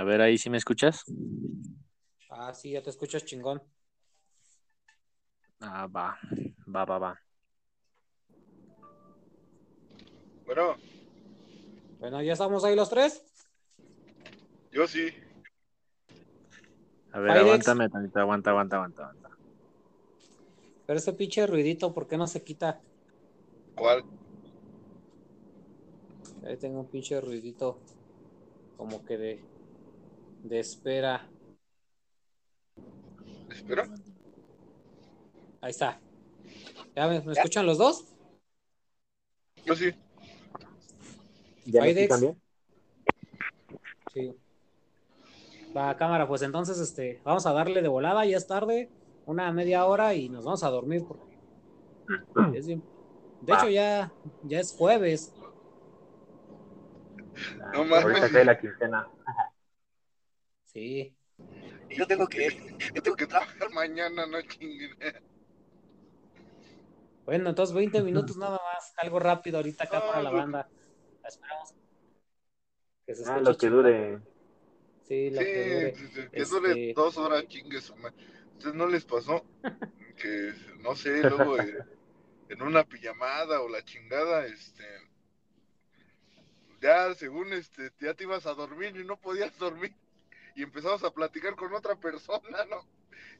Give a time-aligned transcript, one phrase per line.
[0.00, 1.04] A ver, ahí sí me escuchas.
[2.30, 3.60] Ah, sí, ya te escuchas chingón.
[5.60, 6.18] Ah, va,
[6.74, 7.20] va, va, va.
[10.46, 10.78] Bueno,
[11.98, 13.22] Bueno, ya estamos ahí los tres.
[14.72, 15.12] yo sí.
[17.12, 17.66] A ver, Pyrex.
[17.66, 19.28] aguántame tantito, aguanta, aguanta, aguanta, aguanta.
[20.86, 22.80] Pero ese pinche ruidito, ¿por qué no se quita?
[23.74, 24.02] ¿Cuál?
[26.46, 27.82] Ahí tengo un pinche ruidito.
[28.78, 29.49] Como que de.
[30.42, 31.28] De espera.
[33.50, 33.84] Espera.
[35.60, 36.00] Ahí está.
[36.96, 38.06] ¿Ya me, me escuchan los dos?
[39.64, 39.94] Yo sí.
[41.66, 42.08] ¿Ya me bien?
[44.12, 44.34] Sí.
[45.76, 48.90] Va, cámara, pues entonces este, vamos a darle de volada, ya es tarde,
[49.26, 51.38] una media hora y nos vamos a dormir porque
[52.58, 52.82] es bien-
[53.42, 55.32] De hecho ya, ya es jueves.
[57.72, 57.94] No.
[57.94, 59.06] Ahorita cae la quincena.
[60.72, 61.14] Sí.
[61.90, 62.48] Yo tengo que,
[62.94, 64.96] yo tengo que trabajar mañana, no chinguen.
[67.24, 70.68] Bueno, entonces 20 minutos nada más, algo rápido ahorita acá para la banda.
[71.26, 71.74] Esperamos
[73.06, 74.20] que se Ah, lo que dure.
[75.06, 76.30] Sí, lo Sí, que dure.
[76.30, 78.16] que dure Este- dos horas, chingue su madre.
[78.56, 79.44] ¿Ustedes no les pasó?
[80.16, 81.78] Que, no sé, luego eh,
[82.50, 84.84] en una pijamada o la chingada, este,
[86.82, 89.94] ya según este, ya te ibas a dormir y no podías dormir
[90.60, 92.86] y empezabas a platicar con otra persona, ¿no?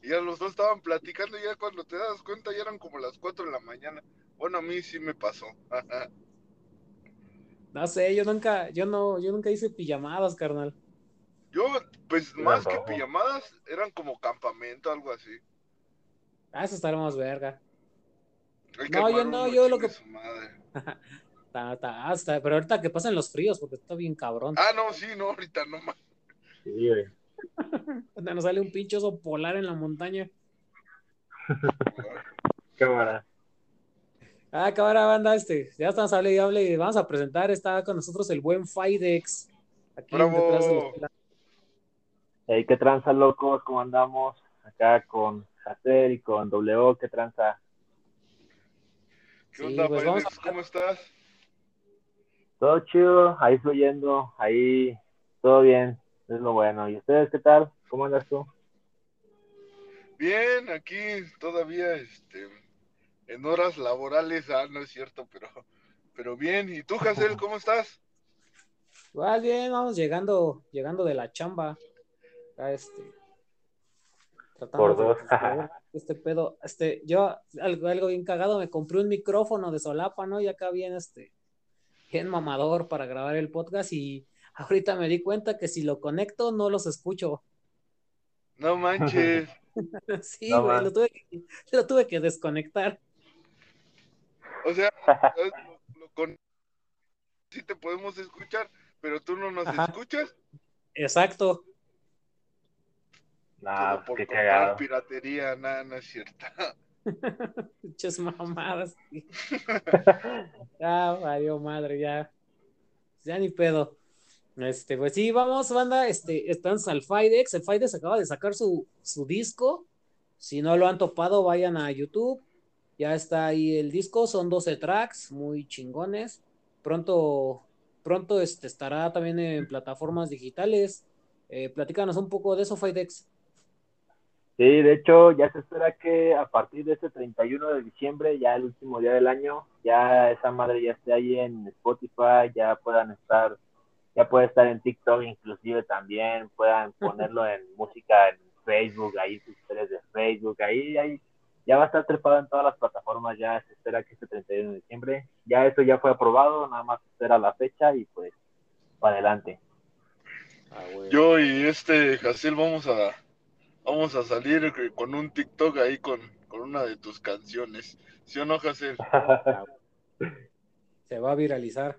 [0.01, 2.97] Y ya los dos estaban platicando y ya cuando te das cuenta ya eran como
[2.97, 4.01] las 4 de la mañana.
[4.37, 5.45] Bueno, a mí sí me pasó.
[7.73, 10.73] No sé, yo nunca, yo no, yo nunca hice pijamadas, carnal.
[11.51, 11.63] Yo,
[12.09, 15.31] pues más que pijamadas, eran como campamento, algo así.
[16.51, 17.61] Ah, eso estaría más verga.
[18.91, 20.49] No, yo no, yo lo que- su madre.
[21.45, 24.55] Está- está- hasta- pero ahorita que pasen los fríos, porque está bien cabrón.
[24.57, 25.95] Ah, no, sí, no, ahorita no más.
[26.63, 27.05] Sí, güey.
[28.13, 30.29] Cuando nos sale un pinche oso polar en la montaña.
[32.75, 33.25] Cámara.
[34.53, 37.95] Ah, cámara, banda, este, ya estamos hable y hable y vamos a presentar, está con
[37.95, 39.49] nosotros el buen Fidex.
[39.95, 40.35] Aquí Bravo.
[40.35, 41.11] detrás de los
[42.47, 43.63] Hey, ¿Qué tranza, locos?
[43.63, 44.35] ¿Cómo andamos?
[44.65, 46.97] Acá con Hacer y con W.
[46.99, 47.61] ¿Qué tranza?
[49.51, 50.39] ¿Qué Sí, onda, pues vamos Fidex?
[50.39, 50.99] a- ¿Cómo estás?
[52.59, 54.97] Todo chido, ahí fluyendo, ahí
[55.41, 55.97] todo bien,
[56.35, 56.89] es lo bueno.
[56.89, 57.71] ¿Y ustedes qué tal?
[57.89, 58.45] ¿Cómo andas tú?
[60.17, 60.97] Bien, aquí
[61.39, 62.47] todavía, este,
[63.27, 65.47] en horas laborales, ah, no es cierto, pero,
[66.15, 66.71] pero bien.
[66.73, 68.01] ¿Y tú, Hazel, cómo estás?
[69.13, 71.77] Igual bien, vamos llegando, llegando de la chamba.
[72.53, 73.01] Acá, este,
[74.57, 75.17] tratando Por dos.
[75.91, 80.27] de este pedo, este, yo algo, algo bien cagado, me compré un micrófono de solapa,
[80.27, 80.39] ¿no?
[80.39, 81.33] Y acá bien, este,
[82.11, 86.51] bien mamador para grabar el podcast y ahorita me di cuenta que si lo conecto
[86.51, 87.43] no los escucho.
[88.57, 89.49] No manches.
[90.21, 90.83] Sí, No, güey, man.
[90.83, 91.41] lo tuve que,
[91.71, 92.99] lo tuve que desconectar.
[94.65, 94.89] O sea,
[95.37, 95.53] es-
[95.97, 96.35] lo, con...
[97.49, 98.69] sí te podemos escuchar,
[98.99, 99.85] pero tú no nos Ajá.
[99.85, 100.35] escuchas.
[100.93, 101.63] Exacto.
[103.61, 104.75] Nah, Todo por qué comprar cagado.
[104.77, 106.45] piratería, nada, no es cierto.
[107.81, 108.95] Pinches mamadas.
[110.79, 112.29] Ya, valió madre, ya.
[113.23, 113.97] Ya ni pedo.
[114.57, 116.07] Este, pues sí, vamos, banda.
[116.07, 117.53] Este, están al Fidex.
[117.53, 119.85] El Fidex acaba de sacar su, su disco.
[120.37, 122.41] Si no lo han topado, vayan a YouTube.
[122.97, 124.27] Ya está ahí el disco.
[124.27, 126.43] Son 12 tracks, muy chingones.
[126.81, 127.61] Pronto,
[128.03, 131.05] pronto este, estará también en plataformas digitales.
[131.49, 133.27] Eh, platícanos un poco de eso, Fidex.
[134.57, 138.55] Sí, de hecho, ya se espera que a partir de este 31 de diciembre, ya
[138.55, 143.09] el último día del año, ya esa madre ya esté ahí en Spotify, ya puedan
[143.11, 143.57] estar,
[144.15, 149.57] ya puede estar en TikTok inclusive también, puedan ponerlo en música en Facebook, ahí sus
[149.57, 151.21] historias de Facebook, ahí, ahí,
[151.65, 154.69] ya va a estar trepado en todas las plataformas, ya se espera que este 31
[154.69, 158.33] de diciembre, ya eso ya fue aprobado, nada más espera la fecha y pues,
[158.99, 159.59] para adelante.
[161.11, 163.13] Yo y este Hazel vamos a
[163.83, 167.97] vamos a salir con un TikTok ahí con, con una de tus canciones.
[168.25, 168.97] ¿Sí o no, Hazel?
[171.09, 171.97] Se va a viralizar.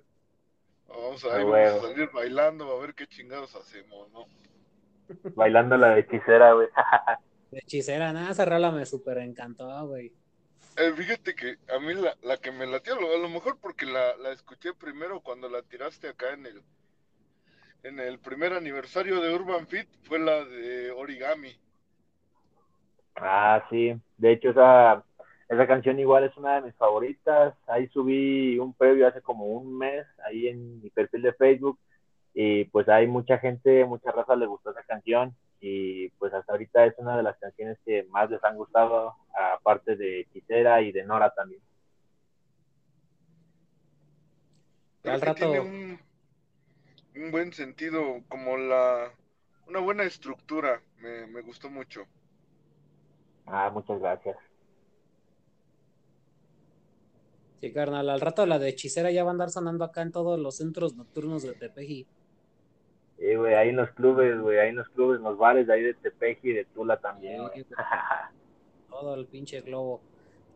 [0.93, 4.27] Vamos a, vamos a salir bailando a ver qué chingados hacemos, ¿no?
[5.35, 6.69] Bailando la hechicera, güey.
[7.51, 10.13] De hechicera, nada, esa rola me súper encantó, güey.
[10.77, 14.17] Eh, fíjate que a mí la, la que me latió, a lo mejor porque la,
[14.17, 16.63] la escuché primero cuando la tiraste acá en el
[17.83, 21.53] en el primer aniversario de Urban Fit, fue la de Origami.
[23.17, 23.93] Ah, sí.
[24.17, 25.05] De hecho, esa,
[25.53, 27.55] esa canción igual es una de mis favoritas.
[27.67, 31.79] Ahí subí un previo hace como un mes, ahí en mi perfil de Facebook.
[32.35, 36.87] Y pues hay mucha gente, mucha raza le gustó esa canción y pues hasta ahorita
[36.87, 39.15] es una de las canciones que más les han gustado,
[39.55, 41.61] aparte de Hechicera y de Nora también.
[45.05, 46.01] Al que rato- tiene un,
[47.17, 49.13] un buen sentido, como la
[49.67, 50.81] una buena estructura.
[50.99, 52.07] Me, me gustó mucho.
[53.47, 54.37] Ah, muchas gracias.
[57.63, 60.37] Sí, carnal, al rato la de hechicera ya va a andar sonando acá en todos
[60.37, 62.09] los centros nocturnos de Tepeji.
[63.17, 65.75] Sí, güey, ahí en los clubes, güey, ahí en los clubes, en los bares de
[65.75, 67.65] ahí de Tepeji y de Tula también, Sí,
[68.91, 70.01] todo el pinche globo.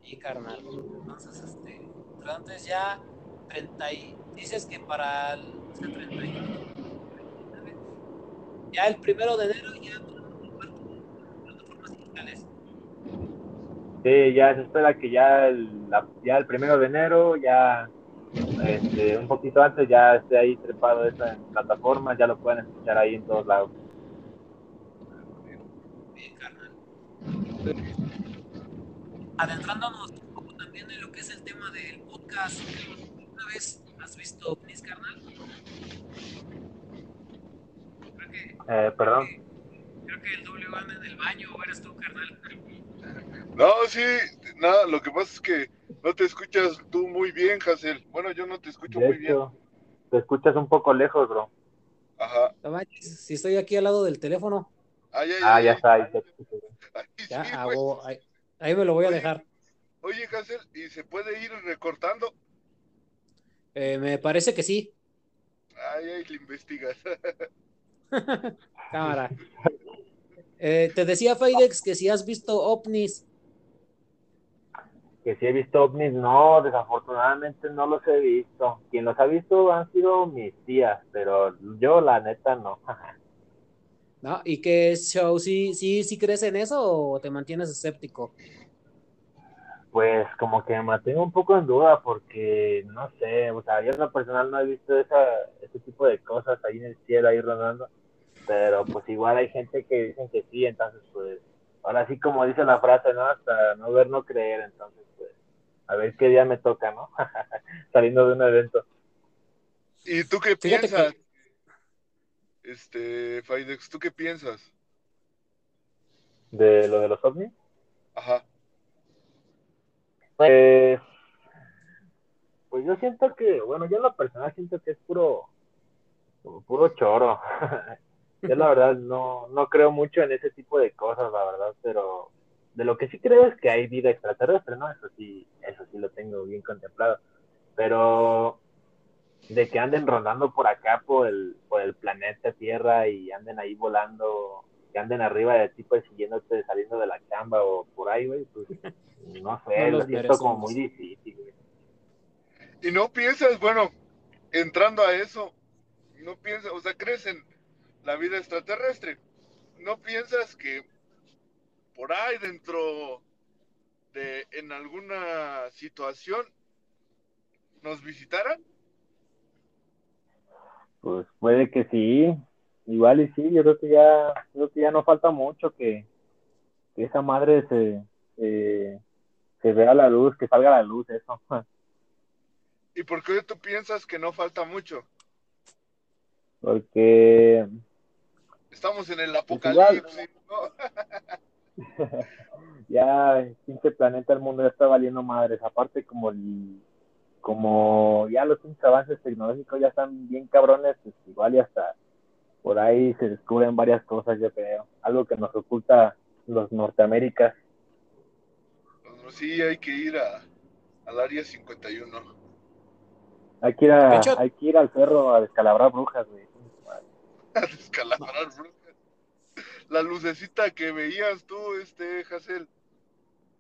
[0.03, 0.59] Sí, carnal.
[0.59, 1.81] Entonces, este,
[2.19, 3.01] entonces ya
[3.51, 6.33] 30 y dices que para el o sea, 31,
[8.73, 10.01] ya el primero de enero ya
[11.45, 12.47] plataformas digitales.
[14.07, 17.89] Sí, ya se espera que ya el, la- ya el primero de enero, ya
[18.65, 22.99] este, un poquito antes, ya esté ahí trepado eso en plataformas, ya lo pueden escuchar
[22.99, 23.71] ahí en todos lados.
[26.15, 26.71] Bien, carnal.
[29.39, 32.61] Adentrándonos un poco también en lo que es el tema del podcast,
[33.11, 35.21] ¿alguna vez has visto ovnis, carnal?
[38.17, 39.27] Creo que, Eh, perdón.
[40.07, 42.39] creo que el doble anda en el baño, o eres tú, carnal.
[43.55, 44.03] No, sí,
[44.57, 45.71] nada, lo que pasa es que
[46.03, 48.05] no te escuchas tú muy bien, Hazel.
[48.11, 49.37] Bueno, yo no te escucho De muy bien.
[50.11, 51.51] te escuchas un poco lejos, bro.
[52.19, 52.55] Ajá.
[52.63, 54.71] No manches, si estoy aquí al lado del teléfono,
[55.13, 55.77] Ay, ay, Ah, ay, ya ay.
[55.77, 56.03] está, ahí
[57.29, 57.77] ya, sí, ah, güey.
[57.77, 58.19] huevo, ahí,
[58.59, 59.45] ahí me lo voy a dejar.
[60.03, 62.35] Oye, Hazel, ¿y se puede ir recortando?
[63.75, 64.93] Eh, me parece que sí.
[65.95, 66.97] Ay, ay, le investigas.
[68.93, 69.31] Cámara.
[70.59, 73.27] Eh, te decía Feidex que si has visto ovnis,
[75.23, 78.81] Que si he visto ovnis, no, desafortunadamente no los he visto.
[78.91, 82.79] Quien los ha visto han sido mis tías, pero yo la neta no.
[84.23, 84.41] ¿no?
[84.45, 85.39] ¿Y qué show?
[85.39, 88.33] ¿Sí, sí, sí crees en eso o te mantienes escéptico?
[89.91, 93.93] Pues como que me mantengo un poco en duda porque no sé, o sea, yo
[93.93, 95.17] en lo personal no he visto esa,
[95.63, 97.89] ese tipo de cosas ahí en el cielo, ahí rodando,
[98.47, 101.39] pero pues igual hay gente que dicen que sí, entonces pues
[101.83, 103.27] ahora sí como dice la frase, ¿no?
[103.27, 105.31] Hasta no ver, no creer, entonces pues
[105.89, 107.11] a ver qué día me toca, ¿no?
[107.93, 108.85] Saliendo de un evento.
[110.05, 111.17] ¿Y tú qué Fíjate piensas?
[112.63, 114.73] Este, Faidex, ¿tú qué piensas?
[116.51, 117.53] De lo de los ovnis.
[118.15, 118.45] Ajá.
[120.37, 121.01] Pues,
[122.69, 125.49] pues yo siento que, bueno, yo en lo personal siento que es puro,
[126.67, 127.41] puro choro.
[128.43, 132.31] yo la verdad no, no creo mucho en ese tipo de cosas, la verdad, pero
[132.75, 134.91] de lo que sí creo es que hay vida extraterrestre, ¿no?
[134.91, 137.19] Eso sí, eso sí lo tengo bien contemplado.
[137.75, 138.59] Pero
[139.49, 143.75] de que anden rondando por acá, por el, por el planeta Tierra y anden ahí
[143.75, 148.45] volando, que anden arriba de ti persiguiéndote saliendo de la chamba o por ahí, güey,
[148.53, 148.67] pues
[149.43, 151.55] no sé, No lo siento como muy difícil, güey.
[152.83, 153.91] Y no piensas, bueno,
[154.53, 155.53] entrando a eso,
[156.23, 157.43] no piensas, o sea, crees en
[158.07, 159.19] la vida extraterrestre.
[159.81, 160.87] ¿No piensas que
[161.97, 163.21] por ahí dentro
[164.15, 166.47] de, en alguna situación,
[167.83, 168.63] nos visitaran?
[171.01, 172.35] Pues puede que sí,
[172.87, 176.07] igual y sí, yo creo que ya, creo que ya no falta mucho que,
[176.95, 178.05] que esa madre se,
[178.37, 179.01] se,
[179.63, 181.41] se vea la luz, que salga la luz eso.
[182.95, 185.05] ¿Y por qué tú piensas que no falta mucho?
[186.61, 187.69] Porque
[188.77, 189.43] Estamos en el igual.
[189.43, 191.77] apocalipsis, ¿no?
[192.89, 195.63] ya el pinche planeta, el mundo ya está valiendo madres.
[195.63, 196.79] Aparte como el,
[197.41, 201.95] como ya los pinches avances tecnológicos ya están bien cabrones, pues igual y hasta
[202.63, 204.87] por ahí se descubren varias cosas, yo creo.
[205.03, 206.15] Algo que nos oculta
[206.47, 207.55] los Norteaméricas.
[209.23, 210.43] Pues, Sí, hay que ir a,
[211.07, 212.37] al área 51.
[213.63, 216.45] Hay que ir a, hecho- hay que ir al cerro a descalabrar brujas, güey.
[217.57, 218.73] A descalabrar brujas.
[219.89, 222.69] La lucecita que veías tú, este, Hazel.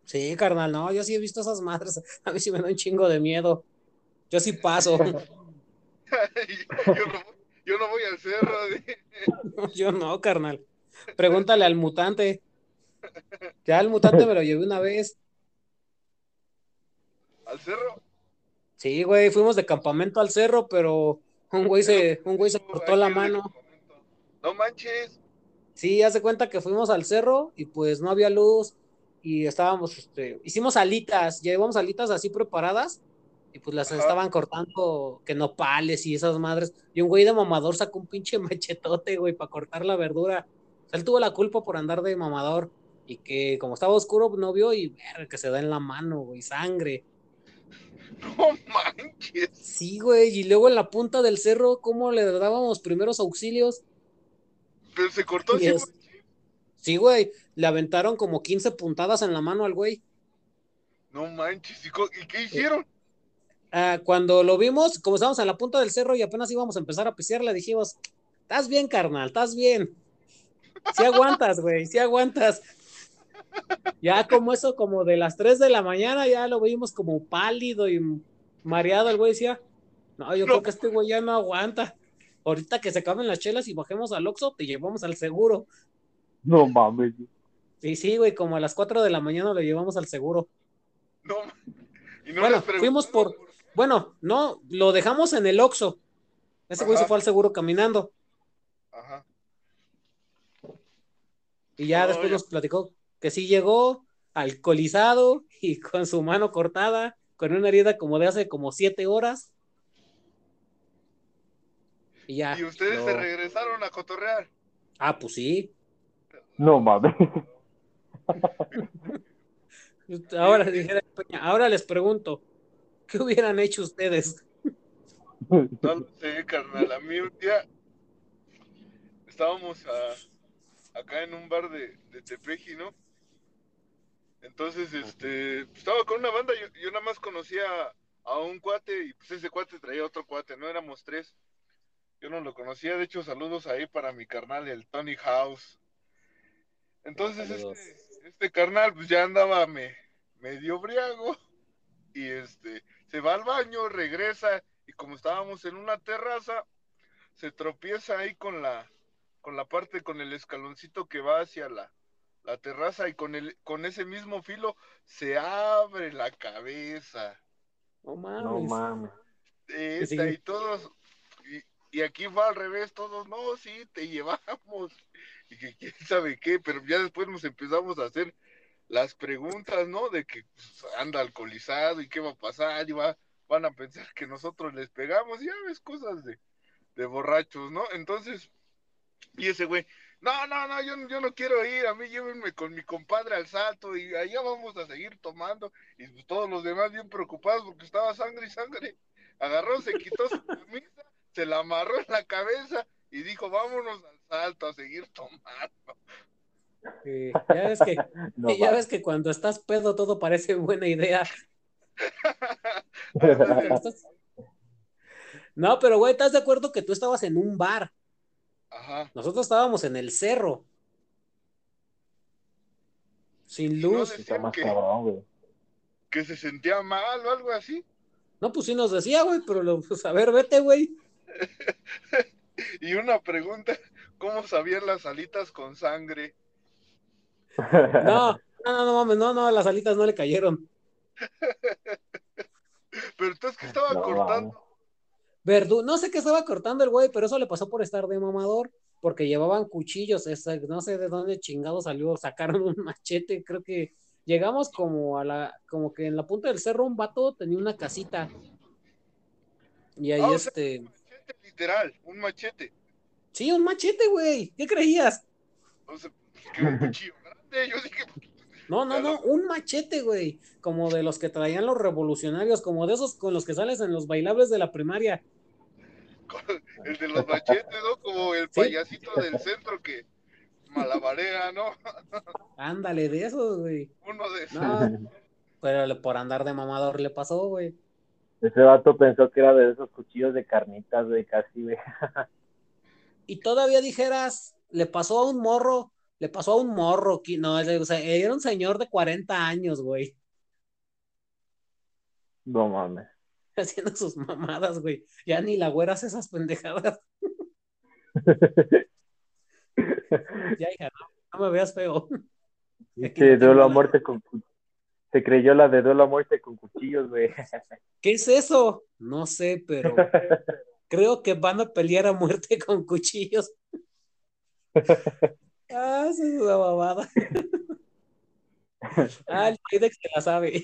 [0.04, 2.02] Sí, carnal, no, yo sí he visto esas madres.
[2.24, 3.64] A mí sí me da un chingo de miedo.
[4.30, 4.98] Yo sí paso.
[4.98, 5.14] yo,
[7.06, 7.22] no,
[7.64, 8.52] yo no voy al cerro.
[9.74, 10.64] Yo no, carnal.
[11.16, 12.42] Pregúntale al mutante.
[13.64, 15.16] Ya el mutante me lo llevé una vez.
[17.46, 18.02] ¿Al cerro?
[18.76, 21.20] Sí, güey, fuimos de campamento al cerro, pero
[21.52, 23.54] un güey se, un güey se cortó la mano.
[24.46, 25.20] No manches.
[25.74, 28.76] Sí, hace cuenta que fuimos al cerro y pues no había luz
[29.22, 33.02] y estábamos, este, hicimos alitas, llevamos alitas así preparadas
[33.52, 34.02] Y pues las Ajá.
[34.02, 36.74] estaban cortando que nopales y esas madres.
[36.94, 40.48] Y un güey de mamador sacó un pinche machetote, güey, para cortar la verdura.
[40.86, 42.72] O sea, él tuvo la culpa por andar de mamador.
[43.06, 46.20] Y que como estaba oscuro, no vio y verga, que se da en la mano,
[46.22, 47.06] güey, sangre.
[48.38, 49.50] No manches.
[49.52, 50.30] Sí, güey.
[50.40, 53.82] Y luego en la punta del cerro, ¿cómo le dábamos primeros auxilios?
[54.96, 55.92] Pero se cortó Y así, es-
[56.80, 57.30] Sí, güey.
[57.54, 60.02] Le aventaron como 15 puntadas en la mano al güey.
[61.12, 61.84] No manches.
[61.84, 61.90] ¿Y,
[62.26, 62.86] qué hicieron?
[63.72, 66.78] Ah, cuando lo vimos, como estábamos en la punta del cerro y apenas íbamos a
[66.78, 67.96] empezar a pisear, le dijimos,
[68.42, 69.90] estás bien, carnal, estás bien.
[70.96, 72.62] Sí aguantas, güey, sí aguantas.
[74.00, 77.88] Ya como eso, como de las 3 de la mañana, ya lo vimos como pálido
[77.88, 78.00] y
[78.62, 79.08] mareado.
[79.10, 79.60] El güey decía,
[80.18, 80.52] no, yo No.
[80.52, 81.96] creo que este güey ya no aguanta.
[82.46, 85.66] Ahorita que se acaben las chelas y bajemos al Oxxo, te llevamos al seguro.
[86.44, 87.12] No mames.
[87.82, 90.48] Sí, sí, güey, como a las 4 de la mañana lo llevamos al seguro.
[91.24, 91.34] No.
[92.24, 93.36] Y no Bueno, fuimos por-
[93.74, 95.98] Bueno, no, lo dejamos en el Oxxo.
[96.68, 98.12] Ese güey se fue al seguro caminando.
[98.92, 99.26] Ajá.
[101.76, 102.34] Y ya después ya.
[102.34, 108.18] nos platicó que sí llegó alcoholizado y con su mano cortada, con una herida como
[108.20, 109.52] de hace como siete horas.
[112.26, 112.58] Y ya.
[112.58, 114.48] Y ustedes lo- se regresaron a cotorrear.
[114.98, 115.72] Ah, pues sí.
[116.58, 117.14] No mames.
[120.38, 122.40] Ahora, dijera Peña, ahora les pregunto,
[123.08, 124.44] ¿qué hubieran hecho ustedes?
[125.48, 126.92] No lo sé, carnal.
[126.92, 127.66] A mí un día
[129.26, 132.94] estábamos a- acá en un bar de, de Tepeji, ¿no?
[134.42, 137.64] Entonces, este, estaba con una banda, yo, yo nada más conocía
[138.24, 141.34] a un cuate y pues ese cuate traía otro cuate, no éramos tres.
[142.26, 145.78] Yo no lo conocía, de hecho, saludos ahí para mi carnal, el Tony House.
[147.04, 149.96] Entonces, este, este carnal, pues ya andaba me,
[150.40, 151.36] medio briago
[152.14, 156.64] y este, se va al baño, regresa y como estábamos en una terraza,
[157.34, 158.90] se tropieza ahí con la,
[159.40, 161.92] con la parte, con el escaloncito que va hacia la,
[162.42, 167.40] la terraza y con el, con ese mismo filo se abre la cabeza.
[168.02, 168.42] No mames.
[168.42, 169.12] No mames.
[169.68, 170.92] Esta, y todos,
[171.90, 174.92] y aquí fue al revés, todos, no, sí, te llevamos.
[175.48, 178.34] Y que quién sabe qué, pero ya después nos empezamos a hacer
[178.88, 180.08] las preguntas, ¿no?
[180.08, 183.16] De que pues, anda alcoholizado y qué va a pasar, y va,
[183.48, 186.40] van a pensar que nosotros les pegamos, y ya ves, cosas de,
[186.96, 187.84] de borrachos, ¿no?
[187.92, 188.50] Entonces,
[189.36, 189.86] y ese güey,
[190.20, 193.46] no, no, no, yo, yo no quiero ir, a mí llévenme con mi compadre al
[193.46, 197.84] salto, y allá vamos a seguir tomando, y pues, todos los demás bien preocupados porque
[197.86, 198.96] estaba sangre y sangre.
[199.38, 201.04] Agarró, se quitó su camisa,
[201.36, 205.44] se la amarró en la cabeza y dijo, vámonos al salto a seguir tomando.
[207.04, 207.96] Ya ves que,
[208.36, 211.22] No ya ves que cuando estás pedo todo parece buena idea.
[215.54, 217.90] No, pero güey, ¿estás de acuerdo que tú estabas en un bar?
[218.70, 219.10] Ajá.
[219.14, 220.64] Nosotros estábamos en el cerro.
[223.46, 224.18] Sin no luz.
[224.18, 225.24] Está más que- cabrón, güey.
[226.10, 227.82] Que se sentía mal o algo así.
[228.38, 230.94] No, pues sí nos decía, güey, pero lo- pues, a ver, vete, güey.
[232.80, 233.76] Y una pregunta,
[234.16, 236.34] ¿cómo sabían las alitas con sangre?
[238.04, 240.68] No, no, no, no mames, no, no, las alitas no le cayeron.
[243.16, 244.62] Pero entonces que estaba No, cortando.
[245.44, 248.18] Verdu, no sé qué estaba cortando el güey, pero eso le pasó por estar de
[248.18, 253.62] mamador, porque llevaban cuchillos, esa- no sé de dónde chingado salió, sacaron un machete, creo
[253.62, 253.92] que
[254.24, 257.76] llegamos como a la, como que en la punta del cerro un vato tenía una
[257.76, 258.28] casita.
[259.96, 260.84] Y ahí Ah, o sea, este,
[261.56, 262.70] literal, un machete.
[263.32, 265.24] sí, un machete, güey, ¿qué creías?
[265.86, 266.10] O sea,
[266.54, 267.68] que un cuchillo grande.
[267.70, 268.04] Yo dije,
[268.68, 272.94] No, no, no, un machete, güey, como de los que traían los revolucionarios, como de
[272.94, 275.22] esos con los que sales en los bailables de la primaria.
[276.84, 277.96] el de los machetes, ¿no?
[278.02, 278.60] Como el Sí.
[278.60, 280.04] payasito del centro que
[280.70, 281.70] malabarea, ¿no?
[282.58, 283.88] Ándale, de esos, güey.
[284.06, 284.60] Uno de esos.
[284.60, 285.10] No,
[285.62, 287.74] pero por andar de mamador le pasó, güey.
[288.40, 291.76] Ese vato pensó que era de esos cuchillos de carnitas, güey, casi, güey.
[293.26, 297.84] Y todavía dijeras, le pasó a un morro, le pasó a un morro, no, o
[297.84, 300.14] sea, era un señor de 40 años, güey,
[302.46, 303.08] No mames.
[303.56, 305.04] haciendo sus mamadas, güey.
[305.26, 307.00] Ya ni la güera hace esas pendejadas.
[310.58, 312.08] Ya, hija, no, no me veas feo.
[312.94, 314.22] No duelo a muerte con
[315.16, 317.30] Se creyó la de duelo a muerte con cuchillos, güey.
[318.02, 318.84] ¿Qué es eso?
[318.98, 319.96] No sé, pero
[320.88, 323.50] creo que van a pelear a muerte con cuchillos.
[325.68, 327.08] Ah, esa es una babada.
[329.26, 330.62] Ah, el Fidex se la sabe.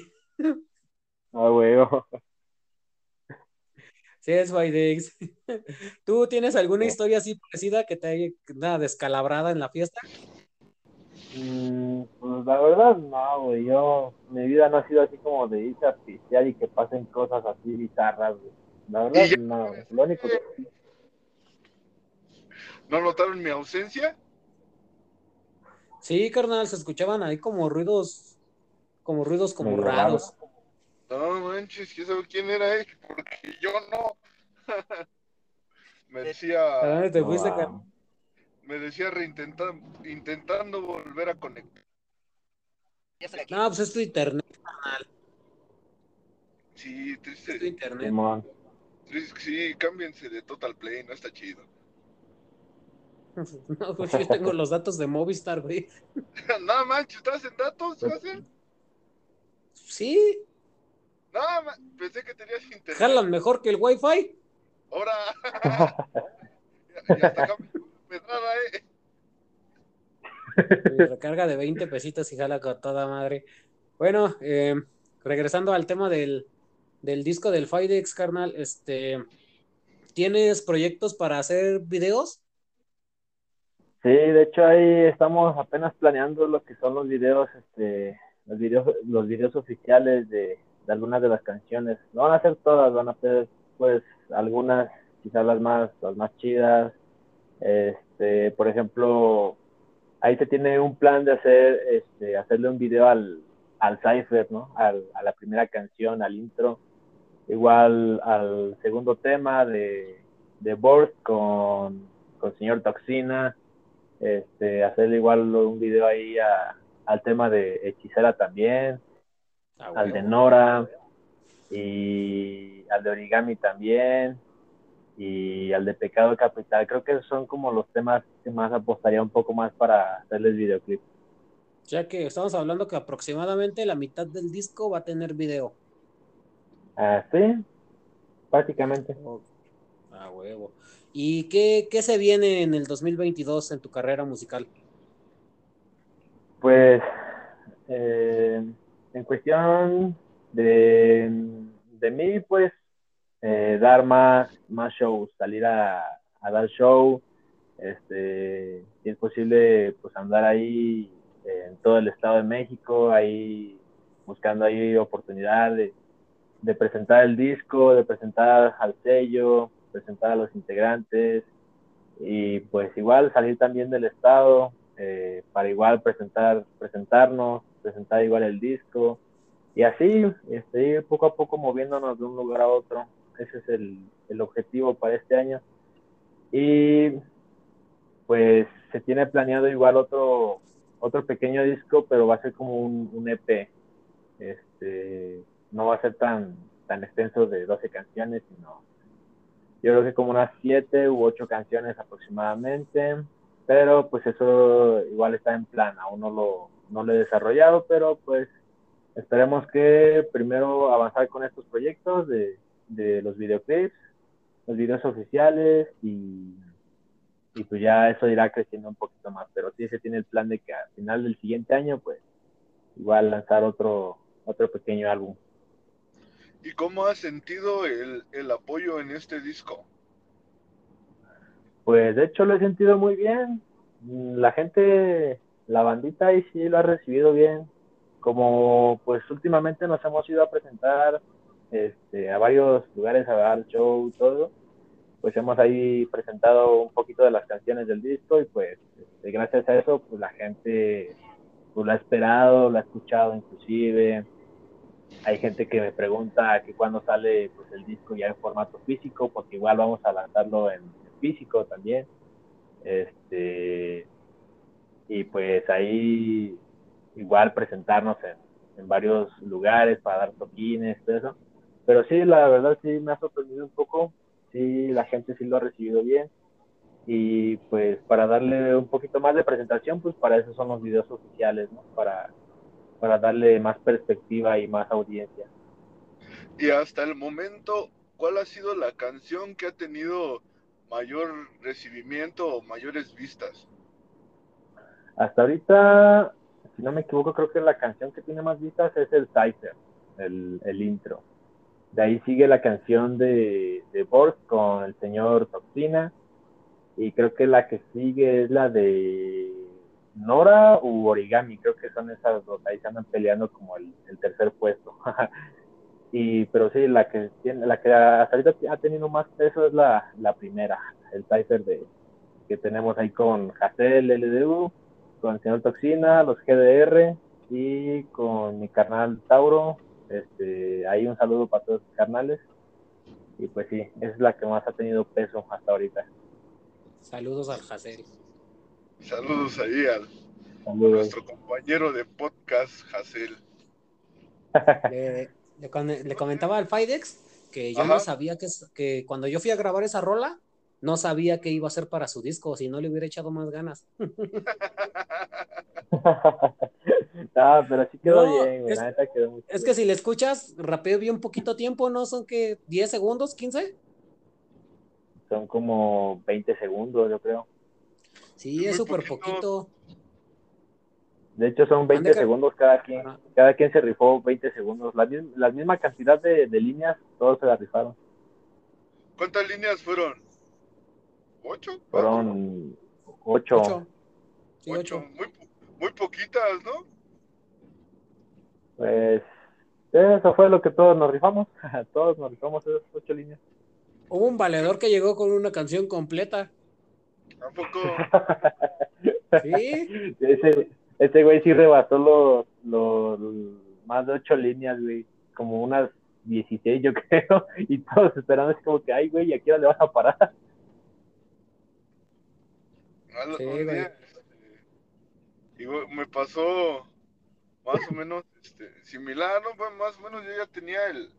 [1.33, 1.75] Ah, güey.
[4.21, 5.17] Sí, es Fidex.
[6.05, 10.01] ¿Tú tienes alguna historia así parecida que te haya descalabrada en la fiesta?
[11.35, 13.65] Mm, pues la verdad no, güey.
[13.65, 17.07] Yo, mi vida no ha sido así como de irse a pistear y que pasen
[17.07, 18.53] cosas así bizarras, güey.
[18.91, 19.71] La verdad, ya- no.
[19.91, 20.41] Lo único que
[22.89, 24.15] ¿No notaron mi ausencia?
[26.01, 28.37] Sí, carnal, se escuchaban ahí como ruidos,
[29.03, 30.35] como ruidos como raros.
[31.09, 32.87] No manches, ¿quién sabe quién era él?
[33.07, 34.17] Porque yo no.
[36.09, 37.92] me ¿A decía, dónde te no, fuiste, carnal?
[38.73, 41.85] Me decía reintentando, intentando volver a conectar.
[43.51, 44.45] No, pues es tu internet,
[46.75, 47.67] Sí, es tu triste.
[47.67, 48.13] internet.
[49.07, 51.63] Triste, Sí, cámbiense de Total Play, no está chido.
[53.79, 55.89] No, pues yo tengo los datos de Movistar, güey.
[56.61, 58.43] no manches, ¿estás en datos, José?
[59.75, 60.39] Sí,
[61.33, 61.41] No,
[61.99, 62.99] pensé que tenías internet.
[62.99, 64.37] jalan mejor que el Wi-Fi.
[64.91, 65.13] Ahora.
[67.09, 67.82] y hasta acá me
[68.13, 68.83] pedrada, eh.
[71.09, 73.45] Recarga de 20 pesitos y jala con toda madre.
[73.99, 74.75] Bueno, eh,
[75.25, 76.47] regresando al tema del,
[77.01, 79.25] del disco del Fidex, carnal, este,
[80.15, 82.43] ¿tienes proyectos para hacer videos?
[84.03, 88.95] Sí, de hecho ahí estamos apenas planeando lo que son los videos, este, los videos,
[89.07, 91.99] los videos oficiales de, de algunas de las canciones.
[92.13, 94.91] No van a ser todas, van a ser pues algunas,
[95.23, 96.93] quizás las más, las más chidas.
[97.65, 99.57] Este, por ejemplo,
[100.21, 103.41] ahí se tiene un plan de hacer, este, hacerle un video al,
[103.79, 104.71] al Cypher, ¿no?
[104.77, 106.79] Al, a la primera canción, al intro.
[107.49, 110.19] Igual al segundo tema de,
[110.61, 112.07] de Burst con,
[112.39, 113.57] con Señor Toxina
[114.21, 116.77] este, hacerle igual un video ahí a,
[117.07, 119.01] al tema de Hechicera también,
[119.83, 120.23] Ah, al de.
[120.23, 120.87] Nora
[121.71, 124.39] y al de Origami también
[125.23, 126.87] y al de Pecado Capital.
[126.87, 131.01] Creo que son como los temas que más apostaría un poco más para hacerles videoclip.
[131.87, 135.75] Ya que estamos hablando que aproximadamente la mitad del disco va a tener video.
[136.97, 137.65] Ah, sí,
[138.51, 139.17] prácticamente.
[140.11, 140.73] Ah, huevo.
[141.13, 144.67] ¿Y qué, qué se viene en el 2022 en tu carrera musical?
[146.61, 147.03] Pues
[147.89, 148.65] eh,
[149.13, 150.17] en cuestión
[150.53, 151.31] de,
[152.01, 152.73] de mí, pues
[153.43, 156.05] eh, dar más, más shows, salir a,
[156.41, 157.21] dar show,
[157.79, 161.11] este, es posible, pues andar ahí
[161.45, 163.79] en todo el Estado de México, ahí
[164.27, 165.93] buscando ahí oportunidad de,
[166.63, 171.45] de presentar el disco, de presentar al sello, presentar a los integrantes
[172.21, 178.61] y pues igual salir también del Estado, eh, para igual presentar, presentarnos, presentar igual el
[178.61, 179.19] disco
[179.75, 183.07] y así este, ir poco a poco moviéndonos de un lugar a otro.
[183.39, 185.61] Ese es el, el objetivo para este año.
[186.51, 187.11] Y
[188.27, 190.61] pues se tiene planeado igual otro,
[191.01, 193.69] otro pequeño disco, pero va a ser como un, un EP.
[194.39, 198.81] Este, no va a ser tan, tan extenso de 12 canciones, sino
[199.83, 203.17] yo creo que como unas 7 u 8 canciones aproximadamente
[203.67, 208.19] pero pues eso igual está en plan, aún no lo, no lo he desarrollado, pero
[208.25, 208.49] pues
[209.15, 212.59] esperemos que primero avanzar con estos proyectos de,
[212.95, 213.95] de los videoclips,
[214.67, 216.55] los videos oficiales y,
[217.55, 220.49] y pues ya eso irá creciendo un poquito más, pero sí se tiene el plan
[220.49, 222.19] de que al final del siguiente año pues
[222.97, 225.35] igual lanzar otro, otro pequeño álbum.
[226.65, 229.85] ¿Y cómo has sentido el, el apoyo en este disco?
[231.85, 233.61] Pues de hecho lo he sentido muy bien.
[234.07, 237.69] La gente, la bandita ahí sí lo ha recibido bien.
[238.21, 241.21] Como pues últimamente nos hemos ido a presentar
[241.73, 244.51] este, a varios lugares a dar show y todo,
[245.23, 249.69] pues hemos ahí presentado un poquito de las canciones del disco y pues este, gracias
[249.69, 251.17] a eso pues la gente
[251.75, 254.25] pues, lo ha esperado, lo ha escuchado inclusive.
[255.25, 259.29] Hay gente que me pregunta que cuándo sale pues el disco ya en formato físico,
[259.29, 260.83] porque igual vamos a lanzarlo en,
[261.21, 262.05] físico también.
[262.85, 264.07] Este,
[265.09, 266.59] y pues ahí
[267.15, 268.37] igual presentarnos en,
[268.79, 271.37] en, varios lugares para dar toquines, todo eso.
[271.87, 274.13] Pero sí, la verdad sí me ha sorprendido un poco.
[274.53, 276.31] Sí, la gente sí lo ha recibido bien.
[277.07, 281.11] Y pues para darle un poquito más de presentación, pues para eso son los videos
[281.11, 281.83] oficiales, ¿no?
[281.97, 282.31] Para,
[283.01, 285.47] para darle más perspectiva y más audiencia.
[286.59, 290.43] Y hasta el momento, ¿cuál ha sido la canción que ha tenido
[290.89, 293.67] mayor recibimiento o mayores vistas?
[295.17, 296.33] Hasta ahorita,
[296.77, 299.75] si no me equivoco, creo que la canción que tiene más vistas es el Cypher,
[300.19, 301.23] el, el intro.
[301.93, 306.13] De ahí sigue la canción de, de Borg con el señor Toxina.
[306.97, 309.51] Y creo que la que sigue es la de
[310.15, 311.59] Nora u Origami.
[311.59, 312.61] Creo que son esas dos.
[312.67, 314.95] Ahí se andan peleando como el, el tercer puesto.
[316.13, 319.73] y pero sí, la que tiene, la que hasta ahorita ha tenido más peso es
[319.73, 320.79] la, la primera,
[321.13, 321.83] el Cypher de
[322.49, 324.71] que tenemos ahí con Hassel LDU,
[325.21, 327.17] con el señor Toxina, los GDR
[327.49, 329.79] y con mi carnal Tauro.
[330.09, 332.41] Este, ahí un saludo para todos los carnales.
[333.39, 336.05] Y pues sí, esa es la que más ha tenido peso hasta ahorita.
[337.01, 338.05] Saludos al Hassel.
[339.01, 340.07] Saludos ahí al
[340.65, 340.91] Saludos.
[340.93, 343.37] nuestro compañero de podcast, Hassel.
[344.91, 347.19] Le, le comentaba al Fidex
[347.51, 347.95] que yo Ajá.
[347.95, 350.39] no sabía que, que cuando yo fui a grabar esa rola,
[350.83, 353.49] no sabía que iba a ser para su disco, si no le hubiera echado más
[353.51, 353.87] ganas.
[357.37, 359.93] ah, pero sí quedó No, bien, es- la neta quedó muy Es que si le
[359.93, 362.07] escuchas, rapeo bien poquito tiempo, ¿no?
[362.07, 363.77] Son que 10 segundos, 15.
[365.29, 367.47] Son como 20 segundos, yo creo.
[368.37, 369.21] Sí, es súper poquito.
[369.21, 369.69] poquito.
[371.37, 373.01] De hecho, son 20 Ande, ca- segundos cada quien.
[373.07, 373.19] Ajá.
[373.35, 374.95] Cada quien se rifó 20 segundos.
[374.95, 377.95] La, mis- la misma cantidad de, de líneas, todos se la rifaron.
[379.17, 380.15] ¿Cuántas líneas fueron?
[381.45, 381.73] ¿Ocho?
[381.91, 382.77] Fueron
[383.25, 383.57] 8.
[383.57, 383.87] Ocho.
[384.61, 384.81] Sí, Ocho.
[384.99, 385.09] ocho.
[385.17, 385.27] Muy,
[385.81, 386.87] muy poquitas, ¿no?
[388.77, 389.23] Pues
[389.93, 391.49] eso fue lo que todos nos rifamos.
[391.93, 393.41] todos nos rifamos esas 8 líneas.
[394.09, 396.51] Hubo un valedor que llegó con una canción completa.
[397.39, 397.79] Tampoco.
[399.43, 403.19] Sí, ese, ese güey sí rebasó los, los
[403.87, 405.07] más de 8 líneas, güey.
[405.35, 405.89] Como unas
[406.25, 407.47] 16, yo creo.
[407.57, 410.33] Y todos esperando así como que, ay, güey, ¿y aquí le vas a parar?
[413.23, 413.69] Al- Sí, un güey.
[413.69, 416.87] día, este, me pasó
[417.65, 419.55] más o menos este, similar, ¿no?
[419.57, 421.11] Bueno, más o menos yo ya tenía el,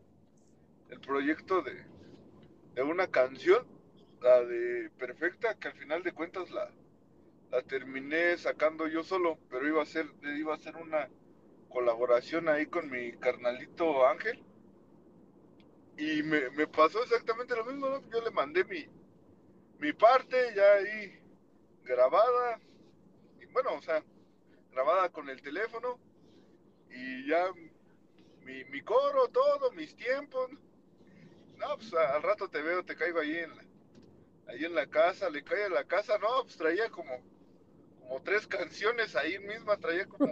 [0.90, 1.84] el proyecto de,
[2.74, 3.66] de una canción,
[4.20, 6.70] la de Perfecta, que al final de cuentas la,
[7.50, 11.08] la terminé sacando yo solo, pero iba a ser, iba a ser una
[11.68, 14.44] colaboración ahí con mi carnalito Ángel.
[15.96, 18.10] Y me, me pasó exactamente lo mismo, ¿no?
[18.10, 18.86] Yo le mandé mi,
[19.78, 21.23] mi parte ya ahí
[21.84, 22.60] grabada,
[23.40, 24.02] y bueno, o sea,
[24.72, 25.98] grabada con el teléfono,
[26.90, 27.46] y ya
[28.44, 30.50] mi, mi coro, todo, mis tiempos.
[31.56, 33.64] No, pues al rato te veo, te caigo ahí en la,
[34.48, 37.22] ahí en la casa, le cae a la casa, no, pues traía como,
[38.00, 40.26] como tres canciones ahí misma, traía como,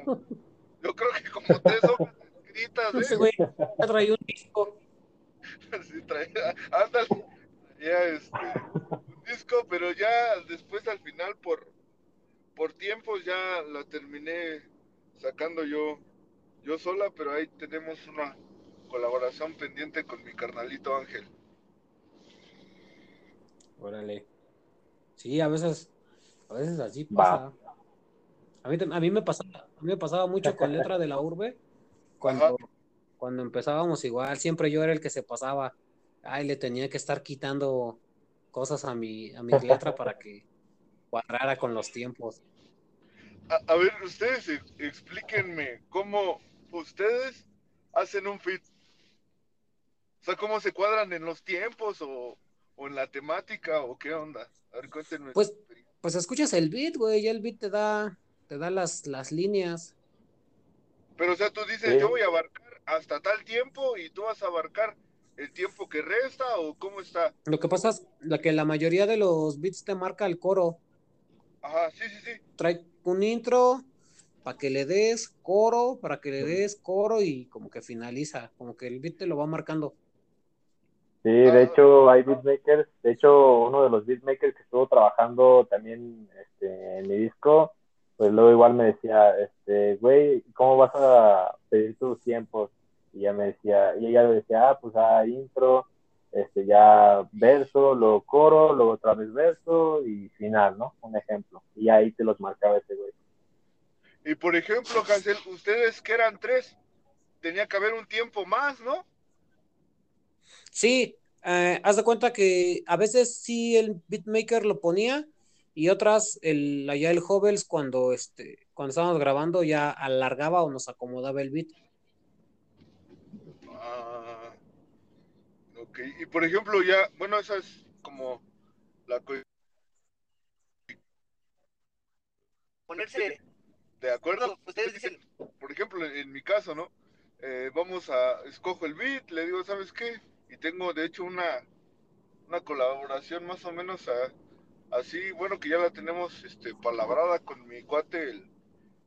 [0.82, 3.16] yo creo que como tres hojas escritas, ¿eh?
[3.16, 4.78] güey ya traía un disco.
[5.82, 7.08] Sí, traía, ándale,
[7.76, 8.38] traía este,
[9.32, 11.66] disco, pero ya después al final por,
[12.54, 14.62] por tiempos ya la terminé
[15.16, 15.98] sacando yo,
[16.64, 18.36] yo sola, pero ahí tenemos una
[18.88, 21.26] colaboración pendiente con mi carnalito Ángel.
[23.80, 24.26] Órale.
[25.16, 25.90] Sí, a veces,
[26.48, 27.16] a veces así Va.
[27.16, 27.52] pasa.
[28.64, 31.18] A mí, a mí me pasaba, a mí me pasaba mucho con letra de la
[31.20, 31.56] urbe.
[32.18, 32.54] Cuando, Ajá.
[33.16, 35.74] cuando empezábamos igual, siempre yo era el que se pasaba.
[36.22, 37.98] Ay, le tenía que estar quitando
[38.52, 40.44] cosas a mi, a mi letra para que
[41.10, 42.40] cuadrara con los tiempos.
[43.48, 47.44] A, a ver, ustedes ex- explíquenme cómo ustedes
[47.92, 48.62] hacen un fit.
[50.20, 52.38] O sea, cómo se cuadran en los tiempos o,
[52.76, 54.48] o en la temática o qué onda.
[54.72, 55.32] A ver, cuéntenme.
[55.32, 55.52] Pues,
[56.00, 59.96] pues escuchas el beat, güey, y el beat te da, te da las, las líneas.
[61.16, 61.98] Pero, o sea, tú dices, Sí.
[61.98, 64.96] yo voy a abarcar hasta tal tiempo y tú vas a abarcar
[65.36, 67.32] el tiempo que resta o cómo está.
[67.46, 70.78] Lo que pasa es la que la mayoría de los beats te marca el coro.
[71.60, 72.40] Ajá, sí, sí, sí.
[72.56, 73.82] Trae un intro
[74.42, 78.76] para que le des coro, para que le des coro y como que finaliza, como
[78.76, 79.94] que el beat te lo va marcando.
[81.22, 86.28] Sí, de hecho hay beatmakers, de hecho uno de los beatmakers que estuvo trabajando también
[86.40, 87.72] este, en mi disco,
[88.16, 92.70] pues luego igual me decía, este, güey, ¿cómo vas a pedir tus tiempos?
[93.12, 95.86] Y ya me decía, y ella le decía, ah, pues a intro,
[96.32, 100.94] este, ya verso, luego coro, luego otra vez verso y final, ¿no?
[101.02, 101.62] Un ejemplo.
[101.76, 103.12] Y ahí te los marcaba ese güey.
[104.24, 106.76] Y por ejemplo, Cancel, ustedes que eran tres,
[107.40, 109.04] tenía que haber un tiempo más, ¿no?
[110.70, 115.26] Sí, eh, haz de cuenta que a veces sí el beatmaker lo ponía
[115.74, 120.88] y otras el, allá el Hovels cuando este cuando estábamos grabando ya alargaba o nos
[120.88, 121.68] acomodaba el beat.
[123.74, 124.54] Ah,
[125.92, 125.98] ok.
[126.20, 128.40] Y por ejemplo, ya, bueno, esa es como
[129.06, 129.20] la
[132.86, 133.40] ponerse
[134.00, 134.58] de acuerdo.
[134.66, 135.18] Ustedes dicen,
[135.60, 136.90] Por ejemplo, en, en mi caso, ¿no?
[137.40, 140.20] Eh, vamos a, escojo el beat, le digo, ¿sabes qué?
[140.48, 141.62] y tengo de hecho una,
[142.48, 144.32] una colaboración más o menos a-
[144.98, 148.50] así, bueno, que ya la tenemos este, palabrada con mi cuate, el,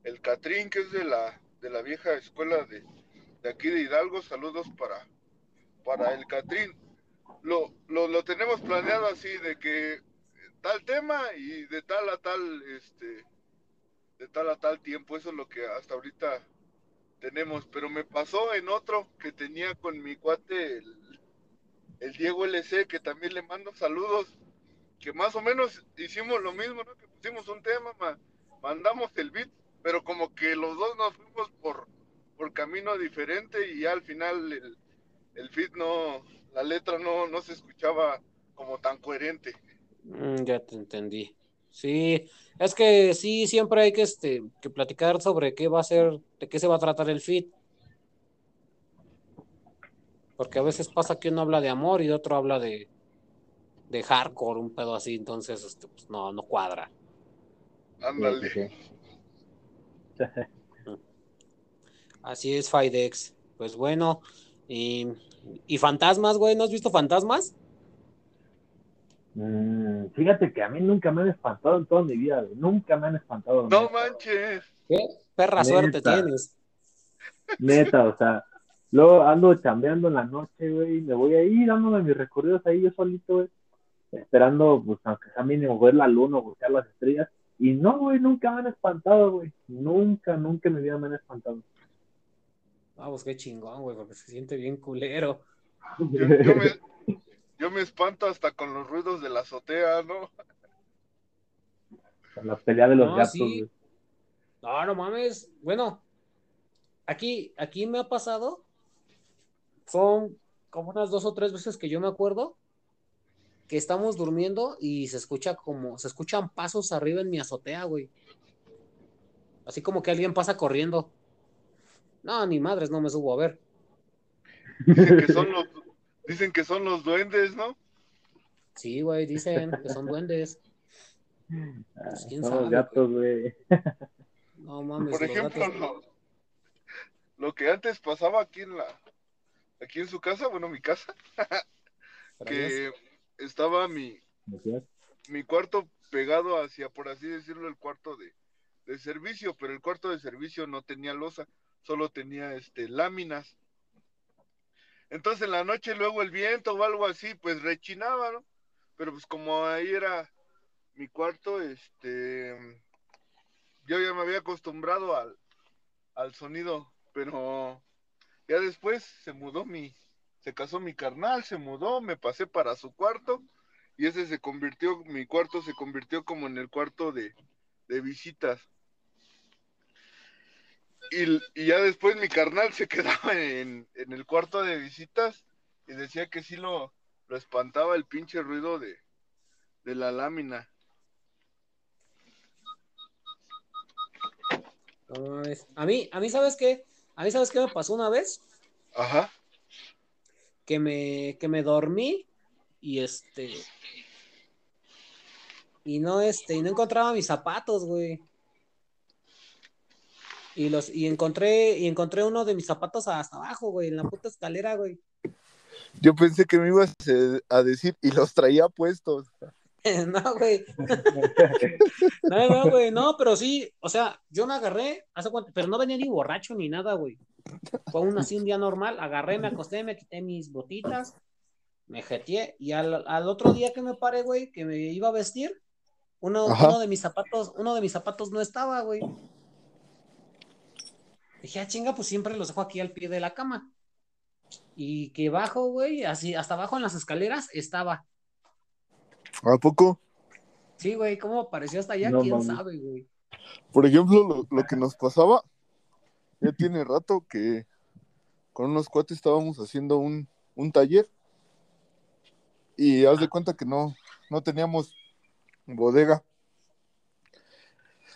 [0.03, 2.83] el Catrín, que es de la, de la vieja escuela de,
[3.43, 4.21] de aquí de Hidalgo.
[4.23, 5.07] Saludos para,
[5.85, 6.75] para el Catrín.
[7.43, 10.01] Lo, lo, lo tenemos planeado así, de que
[10.61, 13.23] tal tema y de tal a tal, este,
[14.17, 16.41] de tal a tal tiempo, eso es lo que hasta ahorita
[17.19, 21.19] tenemos, pero me pasó en otro que tenía con mi cuate, el,
[21.99, 24.35] el Diego LC, que también le mando saludos,
[24.99, 26.95] que más o menos hicimos lo mismo, ¿no?
[26.95, 28.17] Que pusimos un tema, ma-
[28.61, 29.49] mandamos el beat,
[29.83, 31.87] pero como que los dos nos fuimos por,
[32.37, 34.77] por camino diferente y al final el,
[35.35, 38.21] el beat no, la letra no, no se escuchaba
[38.55, 39.53] como tan coherente.
[40.03, 41.35] Mm, ya te entendí.
[41.69, 42.23] Sí,
[42.57, 46.47] es que sí, siempre hay que, este, que platicar sobre qué va a ser, de
[46.47, 47.51] qué se va a tratar el fit.
[50.37, 52.87] Porque a veces pasa que uno habla de amor y otro habla de,
[53.89, 56.89] de hardcore, un pedo así, entonces este, pues, no, no cuadra.
[58.01, 58.49] Ándale.
[58.49, 58.89] Sí, sí,
[60.17, 60.23] sí.
[62.23, 63.35] Así es, Fidex.
[63.57, 64.21] Pues bueno,
[64.67, 65.07] y,
[65.67, 67.55] y fantasmas, güey, ¿no has visto fantasmas?
[69.35, 72.55] Mm, fíjate que a mí nunca me han espantado en toda mi vida, güey.
[72.55, 73.67] Nunca me han espantado.
[73.67, 74.63] No neta, manches.
[74.87, 74.97] ¿Qué?
[75.35, 75.65] Perra Neta.
[75.65, 76.55] suerte tienes.
[77.59, 78.43] Neta, o sea,
[78.91, 82.81] luego ando chambeando en la noche, güey, y me voy ahí dándome mis recorridos ahí
[82.81, 83.49] yo solito, güey,
[84.11, 87.29] esperando, pues, aunque sea mínimo, ver la luna o buscar las estrellas.
[87.59, 89.51] Y no, güey, nunca me han espantado, güey.
[89.67, 91.59] Nunca, nunca en mi vida me han espantado.
[92.95, 95.41] Vamos, qué chingón, güey, porque se siente bien culero.
[96.11, 96.79] Yo, yo me,
[97.59, 100.31] yo me espanto hasta con los ruidos de la azotea, ¿no?
[102.33, 103.59] Con la pelea de los No, gatos, sí.
[103.59, 103.69] güey.
[104.61, 105.51] No, no mames.
[105.61, 106.01] Bueno,
[107.05, 108.63] aquí, aquí me ha pasado.
[109.87, 110.37] Son
[110.69, 112.57] como unas dos o tres veces que yo me acuerdo
[113.67, 118.09] que estamos durmiendo y se escucha como, se escuchan pasos arriba en mi azotea, güey.
[119.65, 121.11] Así como que alguien pasa corriendo.
[122.25, 123.59] No, ni madres, no me subo a ver.
[124.85, 125.65] Dicen que son los,
[126.27, 127.77] dicen que son los duendes, ¿no?
[128.73, 130.59] Sí, güey, dicen que son duendes.
[131.51, 133.55] Ah, Pues, quién son sabe, los gatos, güey.
[134.57, 136.01] No mames, Por los ejemplo, gatos- lo,
[137.37, 138.85] lo que antes pasaba aquí en la,
[139.79, 141.15] aquí en su casa, bueno, mi casa,
[142.45, 142.91] que
[143.37, 144.19] estaba mi,
[145.29, 148.33] mi cuarto pegado hacia, por así decirlo, el cuarto de,
[148.87, 151.47] de servicio, pero el cuarto de servicio no tenía losa,
[151.85, 153.55] solo tenía este láminas.
[155.09, 158.43] Entonces en la noche luego el viento o algo así, pues rechinaba.
[158.97, 160.29] Pero pues como ahí era
[160.95, 162.81] mi cuarto, este,
[163.83, 165.37] yo ya me había acostumbrado al,
[166.15, 167.83] al sonido, pero
[168.47, 169.95] ya después se mudó mi,
[170.39, 173.43] se casó mi carnal, se mudó, me pasé para su cuarto
[173.97, 177.35] y ese se convirtió, mi cuarto se convirtió como en el cuarto de,
[177.87, 178.61] de visitas.
[181.11, 185.45] Y, y ya después mi carnal se quedaba en, en el cuarto de visitas
[185.87, 186.93] y decía que sí lo,
[187.27, 188.97] lo espantaba el pinche ruido de,
[189.83, 190.69] de la lámina.
[195.09, 195.43] No.
[195.75, 196.85] A mí, a mí, ¿sabes qué?
[197.15, 198.41] A mí, ¿sabes qué me pasó una vez?
[198.95, 199.31] Ajá.
[200.65, 202.25] Que me, que me dormí
[202.81, 203.53] y este.
[205.83, 208.19] Y no, este, y no encontraba mis zapatos, güey.
[210.55, 214.03] Y los, y encontré, y encontré uno de mis zapatos hasta abajo, güey, en la
[214.03, 214.99] puta escalera, güey.
[216.01, 216.93] Yo pensé que me ibas
[217.49, 219.27] a decir y los traía puestos.
[220.07, 220.65] no, güey.
[222.23, 225.77] No, no, güey, no, pero sí, o sea, yo me agarré, hace cuánto, pero no
[225.77, 227.19] venía ni borracho ni nada, güey.
[227.91, 231.13] Fue un así un día normal, agarré, me acosté, me quité mis botitas,
[231.85, 235.11] me jeteé, y al, al otro día que me paré, güey, que me iba a
[235.11, 235.61] vestir,
[236.19, 239.01] uno, uno de mis zapatos, uno de mis zapatos no estaba, güey.
[241.45, 243.69] Dije, ah, chinga, pues siempre los dejo aquí al pie de la cama.
[244.75, 248.07] Y que bajo, güey, así, hasta abajo en las escaleras estaba.
[249.43, 249.99] ¿A poco?
[250.77, 252.09] Sí, güey, ¿cómo apareció hasta allá?
[252.09, 253.07] No ¿Quién sabe, güey?
[253.71, 255.43] Por ejemplo, lo, lo que nos pasaba,
[256.39, 257.67] ya tiene rato que
[258.51, 261.07] con unos cuates estábamos haciendo un, un taller
[262.75, 263.93] y haz de cuenta que no,
[264.31, 264.95] no teníamos
[265.67, 266.23] bodega.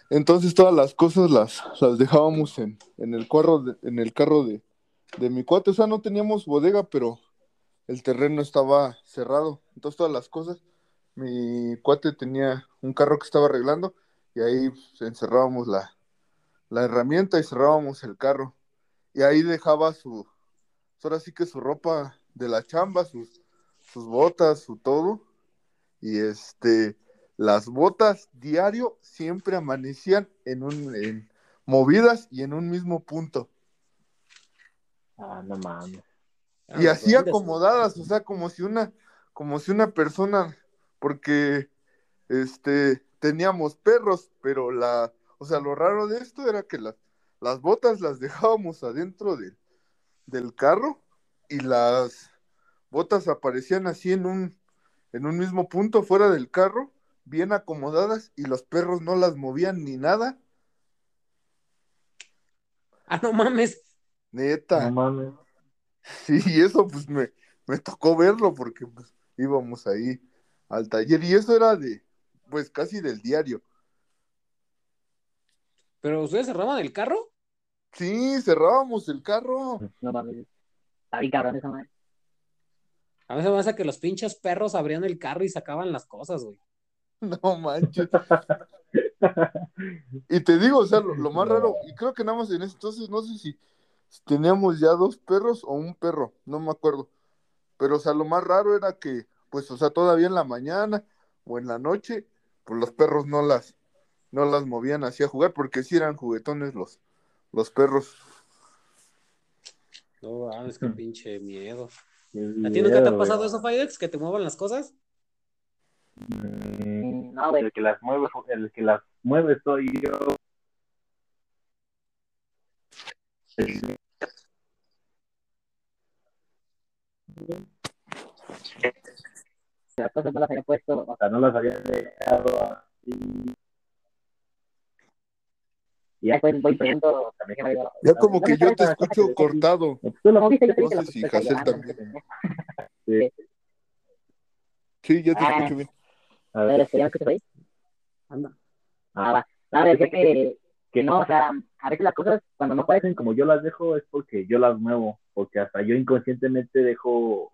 [0.09, 4.43] Entonces todas las cosas las, las dejábamos en, en el carro, de, en el carro
[4.43, 4.63] de,
[5.17, 5.71] de mi cuate.
[5.71, 7.19] O sea, no teníamos bodega, pero
[7.87, 9.61] el terreno estaba cerrado.
[9.75, 10.63] Entonces todas las cosas,
[11.15, 13.93] mi cuate tenía un carro que estaba arreglando
[14.33, 15.95] y ahí pues, encerrábamos la,
[16.69, 18.55] la herramienta y cerrábamos el carro.
[19.13, 20.27] Y ahí dejaba su,
[21.03, 23.41] ahora sí que su ropa de la chamba, sus,
[23.91, 25.21] sus botas, su todo.
[26.01, 26.97] Y este,
[27.39, 31.31] las botas diario siempre amanecían en un, en,
[31.65, 33.49] movidas y en un mismo punto.
[35.17, 36.03] Ah, no mames.
[36.67, 38.91] Ah, Y así pues, acomodadas, o sea, como si una,
[39.31, 40.57] como si una persona,
[40.99, 41.69] porque
[42.27, 46.95] este teníamos perros, pero la, o sea, lo raro de esto era que las,
[47.39, 49.57] las botas las dejábamos adentro del,
[50.25, 51.01] del carro
[51.47, 52.31] y las
[52.89, 54.59] botas aparecían así en un,
[55.13, 56.91] en un mismo punto fuera del carro,
[57.29, 60.37] bien acomodadas, y los perros no las movían ni nada.
[63.05, 63.81] Ah, no mames.
[64.31, 64.89] Neta.
[64.89, 65.33] No mames.
[66.25, 67.31] Sí, y eso pues me,
[67.67, 70.19] me tocó verlo porque pues íbamos ahí
[70.67, 72.03] al taller y eso era de,
[72.49, 73.61] pues casi del diario.
[76.01, 77.31] ¿Pero ustedes cerraban el carro?
[77.93, 79.79] Sí, cerrábamos el carro.
[80.01, 80.47] No mames.
[81.05, 81.89] Está bien cabrón esa madre.
[83.27, 86.57] A me hace que los pinches perros abrían el carro y sacaban las cosas, güey.
[87.43, 88.09] No manches.
[90.29, 92.61] Y te digo, o sea, lo, lo más raro, y creo que nada más en
[92.61, 93.57] ese entonces, no sé si
[94.25, 97.09] teníamos ya dos perros o un perro, no me acuerdo.
[97.77, 101.03] Pero, o sea, lo más raro era que, pues, o sea, todavía en la mañana
[101.45, 102.27] o en la noche,
[102.63, 103.75] pues los perros no las,
[104.31, 106.99] no las movían así a jugar, porque sí eran juguetones los,
[107.51, 108.15] los perros.
[110.21, 111.89] No, mames, qué pinche miedo.
[112.31, 113.97] Qué ¿A ti nunca te ha miedo, pasado eso, Fidex?
[113.97, 114.93] ¿Que te muevan las cosas?
[116.15, 116.98] Mm,
[117.39, 120.35] No, el que las mueve, el que las mueve soy yo.
[129.95, 133.55] Las cosas no las había puesto, o sea, no las había dejado así.
[136.21, 137.77] Y ya después voy pregunto, también.
[138.03, 139.97] Ya como que ¿Dónde yo te escucho cortado.
[140.01, 142.13] Pues Tú lo moviste, yo te No sé lo si no, también.
[143.05, 143.31] Sí.
[145.03, 145.55] Sí, ya te Ah.
[145.55, 145.89] escucho bien.
[146.53, 147.41] A ver, ¿ya escuchas ahí?
[148.29, 148.51] Anda.
[149.13, 149.47] Ah, va.
[149.71, 150.57] A ver, que,
[150.91, 153.95] que no, o sea, a veces las cosas cuando no parecen como yo las dejo
[153.97, 157.51] es porque yo las muevo, porque hasta yo inconscientemente dejo,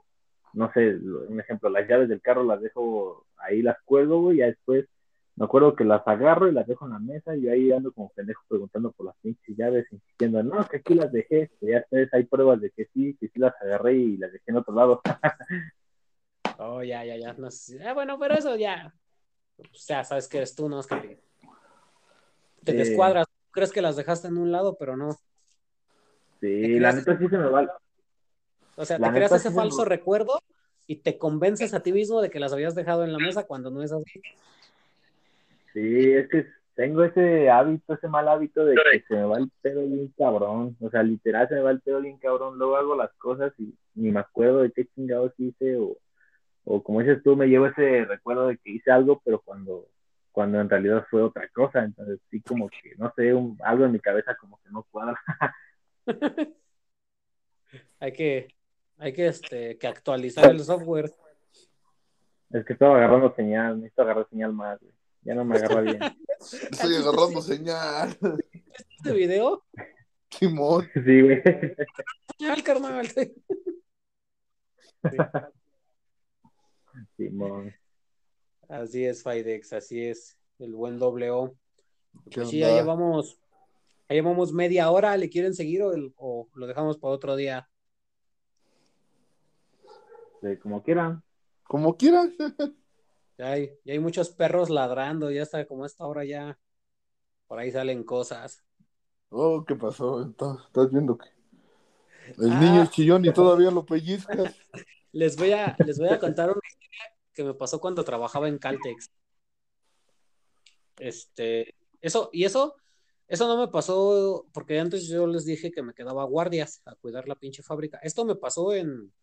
[0.54, 4.40] no sé, un ejemplo, las llaves del carro las dejo ahí, las cuelgo, güey, y
[4.40, 4.86] ya después
[5.36, 7.92] me acuerdo que las agarro y las dejo en la mesa y yo ahí ando
[7.92, 11.80] como pendejo preguntando por las pinches llaves, insistiendo, no, que aquí las dejé, que ya
[11.80, 14.74] ustedes hay pruebas de que sí, que sí las agarré y las dejé en otro
[14.74, 15.02] lado.
[16.60, 17.34] Oh, ya, ya, ya.
[17.34, 17.84] No sé.
[17.84, 18.94] Ah, bueno, pero eso ya.
[19.56, 20.80] Pues ya sabes que eres tú, ¿no?
[20.80, 21.22] Es que te,
[22.64, 22.78] te Sí.
[22.78, 23.26] descuadras.
[23.52, 25.14] Crees que las dejaste en un lado, pero no.
[26.42, 27.80] Sí, ¿Te la neta sí se me va.
[28.76, 30.40] O sea, La te creas ese sí me- falso recuerdo
[30.88, 33.72] y te convences a ti mismo de que las habías dejado en la mesa cuando
[33.72, 34.22] no es así.
[35.74, 39.50] Sí, es que tengo ese hábito, ese mal hábito de que se me va el
[39.62, 40.76] pedo bien cabrón.
[40.82, 42.58] O sea, literal se me va el pedo bien cabrón.
[42.58, 45.98] Luego hago las cosas y ni me acuerdo de qué chingados hice o,
[46.66, 49.88] o como dices tú, me llevo ese recuerdo de que hice algo, pero cuando,
[50.32, 51.84] cuando en realidad fue otra cosa.
[51.84, 55.20] Entonces sí como que, no sé, un- algo en mi cabeza como que no cuadra.
[58.00, 58.48] Hay que,
[58.98, 61.12] hay que, este, que actualizar el software.
[62.52, 64.94] Es que estaba agarrando señal, necesito agarrar señal más, güey.
[65.24, 66.00] Ya no me agarra bien.
[66.40, 68.16] Estoy agarrando señal.
[68.98, 69.64] Este video,
[70.30, 70.88] Simón.
[70.94, 71.42] Sí, güey.
[72.38, 73.08] señal, carnal.
[77.18, 77.74] Simón.
[78.70, 80.38] Así es, Fidex, así es.
[80.60, 81.56] El buen doble O.
[82.30, 83.38] ¿Qué Pues sí, ya llevamos,
[84.10, 85.16] ya llevamos media hora.
[85.18, 87.70] ¿Le quieren seguir o, el- o lo dejamos para otro día?
[90.42, 91.24] Sí, como quieran.
[91.64, 92.30] Como quieras.
[93.38, 96.58] Ya hay, ya hay muchos perros ladrando, ya está como a esta hora ya.
[97.48, 98.64] Por ahí salen cosas.
[99.28, 100.22] Oh, ¿qué pasó?
[100.26, 101.28] Estás estás viendo que
[102.38, 102.60] el Ah.
[102.62, 104.56] niño es chillón y todavía lo pellizcas.
[105.12, 106.85] Les voy a, les voy a contar una historia
[107.36, 109.12] que me pasó cuando trabajaba en Caltex.
[110.98, 112.76] Este, eso, y eso,
[113.28, 117.28] eso no me pasó porque antes yo les dije que me quedaba guardias a cuidar
[117.28, 118.00] la pinche fábrica.
[118.02, 119.14] Esto me pasó en,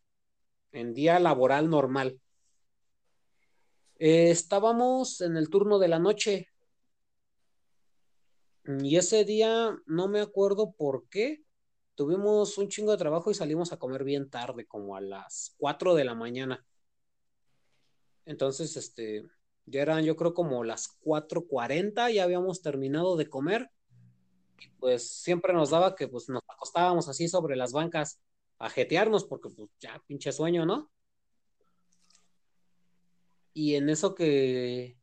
[0.73, 2.21] en día laboral normal.
[3.98, 6.48] Eh, estábamos en el turno de la noche
[8.65, 11.44] y ese día no me acuerdo por qué.
[11.94, 15.94] Tuvimos un chingo de trabajo y salimos a comer bien tarde, como a las 4
[15.94, 16.65] de la mañana.
[18.25, 19.25] Entonces, este,
[19.66, 23.70] ya eran yo creo como las 4.40, ya habíamos terminado de comer.
[24.58, 28.20] Y pues siempre nos daba que pues nos acostábamos así sobre las bancas
[28.58, 30.90] a jetearnos porque pues ya pinche sueño, ¿no?
[33.54, 34.96] Y en eso que,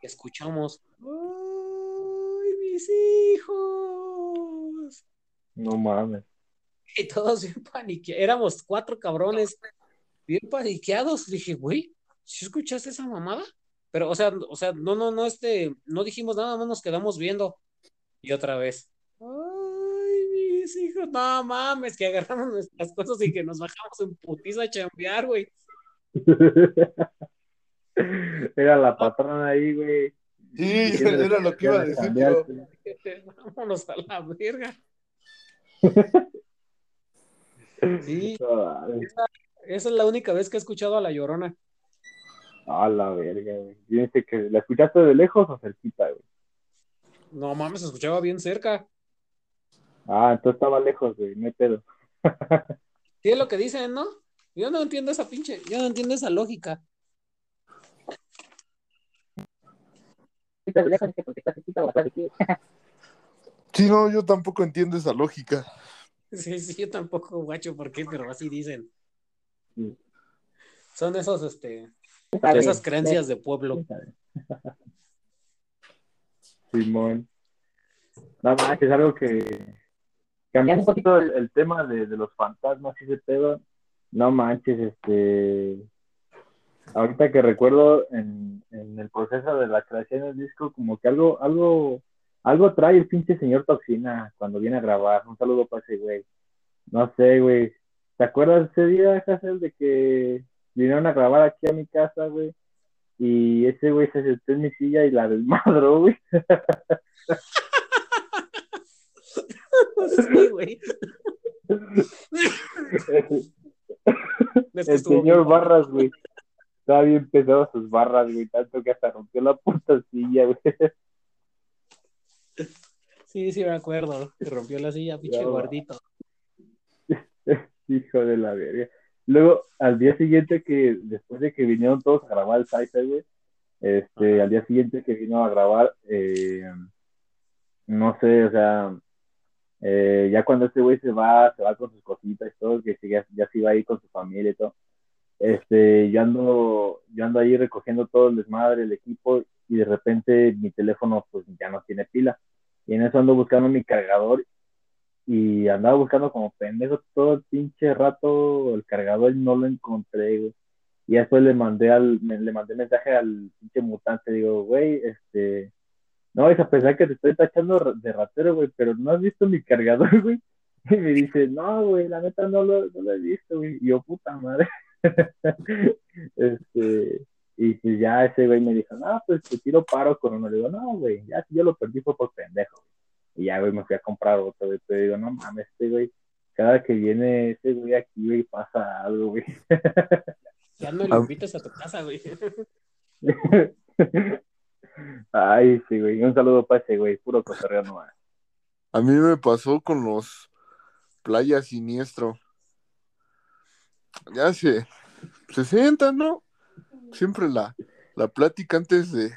[0.00, 2.88] que escuchamos, ¡ay, mis
[3.34, 5.04] hijos!
[5.54, 6.24] No mames.
[6.96, 8.22] Y todos bien paniqueados.
[8.22, 9.58] Éramos cuatro cabrones
[10.26, 11.26] bien paniqueados.
[11.26, 11.94] Dije, güey,
[12.24, 13.42] ¿sí escuchaste esa mamada?
[13.90, 17.18] Pero, o sea, o sea, no, no, no, este, no dijimos nada, no nos quedamos
[17.18, 17.56] viendo.
[18.22, 18.90] Y otra vez.
[19.20, 24.62] Ay, mis hijos, no mames, que agarramos nuestras cosas y que nos bajamos en putiza
[24.62, 25.48] a chambear, güey.
[28.56, 30.14] Era la patrona ahí, güey.
[30.54, 32.44] Sí, era lo que iba a decir yo.
[33.54, 34.76] Vámonos a la verga.
[38.00, 38.36] Sí,
[39.66, 41.56] esa es la única vez que he escuchado a La Llorona.
[42.66, 43.76] A la verga, güey.
[43.88, 46.22] Dice que la escuchaste de lejos o cerquita, güey.
[47.32, 48.86] No mames, se escuchaba bien cerca.
[50.06, 51.82] Ah, entonces estaba lejos, güey, no hay pedo.
[53.22, 54.04] Sí, es lo que dicen, ¿no?
[54.56, 56.82] Yo no entiendo esa pinche, yo no entiendo esa lógica.
[63.72, 65.64] Sí, no, yo tampoco entiendo esa lógica.
[66.30, 68.04] Sí, sí, yo tampoco, guacho, ¿por qué?
[68.04, 68.90] Pero así dicen.
[69.74, 69.96] Sí.
[70.94, 71.90] Son esos, este,
[72.32, 73.84] Está esas creencias de pueblo.
[76.72, 77.28] Simón.
[78.42, 79.76] Nada más, es algo que.
[80.50, 83.60] Cambiando un poquito el, el tema de, de los fantasmas y ese pedo.
[84.10, 85.78] No manches, este.
[86.94, 91.40] Ahorita que recuerdo en, en el proceso de la creación del disco, como que algo,
[91.40, 92.02] algo,
[92.42, 95.22] algo trae el pinche señor Toxina cuando viene a grabar.
[95.28, 96.24] Un saludo para ese güey.
[96.90, 97.74] No sé, güey.
[98.16, 102.54] ¿Te acuerdas ese día, Hassel, de que vinieron a grabar aquí a mi casa, güey?
[103.18, 106.18] Y ese güey se sentó en mi silla y la desmadró, güey.
[110.08, 110.80] Sí, güey.
[114.74, 115.48] El señor bien.
[115.48, 116.10] Barras, güey.
[116.80, 120.58] Estaba bien pesado sus barras, güey, tanto que hasta rompió la puta silla, güey.
[123.26, 124.32] Sí, sí, me acuerdo.
[124.38, 125.98] Que rompió la silla, pinche gordito.
[127.88, 128.88] Hijo de la verga.
[129.26, 133.24] Luego, al día siguiente que, después de que vinieron todos a grabar el Cypher, güey,
[133.80, 136.70] este, al día siguiente que vino a grabar, eh,
[137.86, 138.94] no sé, o sea,
[139.80, 142.96] eh, ya cuando este güey se va, se va con sus cositas y todo, que
[143.02, 144.74] ya, ya se iba a ir con su familia y todo,
[145.38, 150.54] este, yo ando, yo ando ahí recogiendo todo el desmadre, el equipo, y de repente
[150.60, 152.38] mi teléfono pues ya no tiene pila.
[152.86, 154.44] Y en eso ando buscando mi cargador
[155.26, 160.38] y andaba buscando como pendejo todo el pinche rato el cargador y no lo encontré,
[160.38, 160.54] güey.
[161.06, 165.72] Y después le mandé al, me- le mandé mensaje al pinche mutante, digo, güey, este,
[166.34, 169.46] no vais a pensar que te estoy tachando de ratero, güey, pero no has visto
[169.48, 170.40] mi cargador, güey.
[170.90, 173.78] Y me dice, no, güey, la neta no lo, no lo he visto, güey.
[173.80, 174.68] Y yo, puta madre.
[176.36, 177.22] este,
[177.56, 180.48] y pues ya ese güey me dijo, no, pues te tiro paro con uno.
[180.48, 182.82] Le digo, no, güey, ya si yo lo perdí fue por pendejo.
[183.34, 184.78] Y ya, güey, me fui a comprar otro, güey.
[184.86, 186.12] Pero digo, no mames, este güey,
[186.54, 189.44] cada que viene ese güey aquí, güey, pasa algo, güey.
[190.78, 191.18] Ya no le Ah.
[191.18, 192.20] invitas a tu casa, güey.
[195.32, 196.22] Ay, sí, güey.
[196.22, 198.12] Un saludo para ese güey, puro cotorreo nomás.
[198.92, 200.50] A mí me pasó con los
[201.22, 202.38] Playa Siniestro.
[204.34, 204.86] Ya se,
[205.50, 206.42] se sientan, ¿no?
[207.12, 207.74] Siempre la,
[208.16, 209.30] la plática antes de,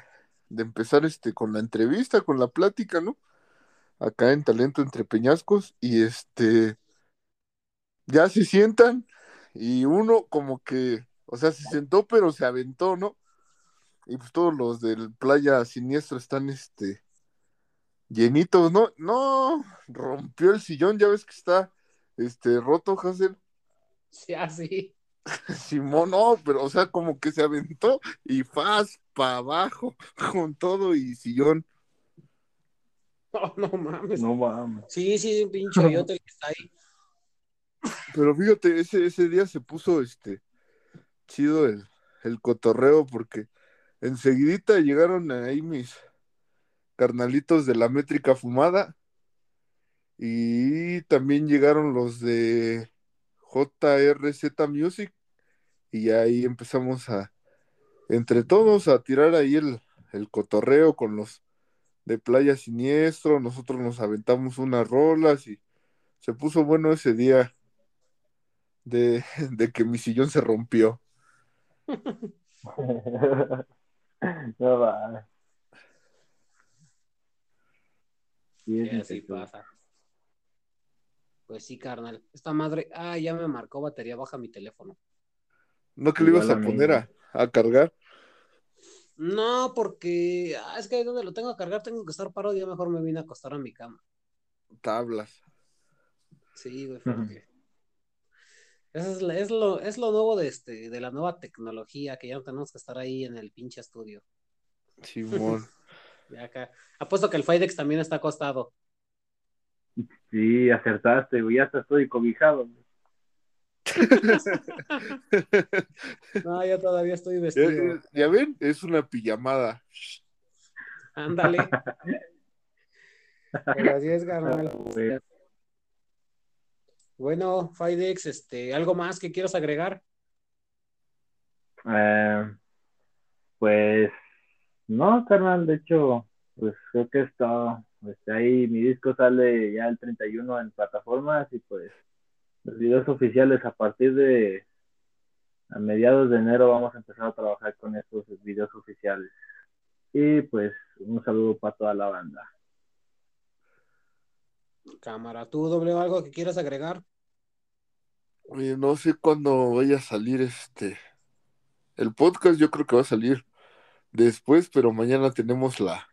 [0.48, 3.16] de empezar este con la entrevista, con la plática, ¿no?
[3.98, 6.76] Acá en Talento entre Peñascos y este
[8.06, 9.06] ya se sientan
[9.54, 13.16] y uno como que, o sea, se sentó pero se aventó, ¿no?
[14.06, 17.02] Y pues todos los del Playa Siniestro están este
[18.08, 18.92] llenitos, ¿no?
[18.96, 21.72] No, rompió el sillón, ya ves que está
[22.16, 23.36] este roto, Hazel.
[24.10, 24.94] Sí, así.
[25.56, 29.94] Simón, no, pero o sea, como que se aventó y faz para abajo
[30.32, 31.66] con todo y sillón.
[33.56, 34.20] No, no mames.
[34.20, 34.84] No mames.
[34.88, 36.70] Sí, sí, un pinche hoyote el que está ahí.
[38.14, 40.40] Pero fíjate, ese, ese día se puso este
[41.26, 41.84] chido el,
[42.24, 43.48] el cotorreo porque
[44.00, 45.94] enseguidita llegaron ahí mis
[46.96, 48.96] carnalitos de la métrica fumada
[50.18, 52.90] y también llegaron los de
[53.52, 55.12] JRZ Music
[55.90, 57.32] y ahí empezamos a
[58.08, 59.80] entre todos a tirar ahí el,
[60.12, 61.42] el cotorreo con los
[62.06, 65.60] de Playa Siniestro, nosotros nos aventamos unas rolas y
[66.20, 67.54] se puso bueno ese día
[68.84, 71.02] de, de que mi sillón se rompió.
[74.58, 75.28] no va.
[78.64, 79.66] Sí, así pasa.
[81.46, 82.24] Pues sí, carnal.
[82.32, 84.96] Esta madre, ah, ya me marcó batería baja mi teléfono.
[85.94, 87.92] ¿No que le ibas a poner a, a cargar?
[89.16, 92.54] No, porque ah, es que ahí donde lo tengo a cargar tengo que estar parado,
[92.54, 94.02] ya mejor me vine a acostar a mi cama.
[94.82, 95.42] Tablas.
[96.54, 97.46] Sí, güey, porque
[98.96, 102.36] eso es, es lo, es lo nuevo de este, de la nueva tecnología, que ya
[102.36, 104.22] no tenemos que estar ahí en el pinche estudio.
[105.02, 105.62] Simón.
[106.28, 106.72] Ya acá.
[106.98, 108.72] Apuesto que el Fidex también está acostado.
[110.28, 112.66] Sí, acertaste, güey, ya hasta estoy cobijado.
[112.66, 112.85] güey.
[116.44, 118.00] No, yo todavía estoy ya, vestido.
[118.12, 119.82] ya ven, es una pijamada.
[121.14, 121.58] Ándale.
[123.74, 124.68] Pero así es, carnal.
[124.68, 125.18] Güey.
[127.18, 130.02] Bueno, Fidex, este, ¿algo más que quieras agregar?
[131.86, 132.54] Eh,
[133.58, 134.10] pues
[134.88, 139.98] no, carnal, de hecho, pues creo que está, pues ahí mi disco sale ya el
[139.98, 141.90] 31 en plataformas y pues
[142.66, 144.66] los videos oficiales a partir de
[145.68, 149.30] a mediados de enero vamos a empezar a trabajar con estos videos oficiales.
[150.12, 152.52] Y pues un saludo para toda la banda.
[155.00, 157.02] Cámara, ¿tú doble algo que quieras agregar?
[158.48, 160.98] Oye, no sé cuándo vaya a salir este.
[161.96, 163.44] El podcast yo creo que va a salir
[164.12, 166.08] después, pero mañana tenemos la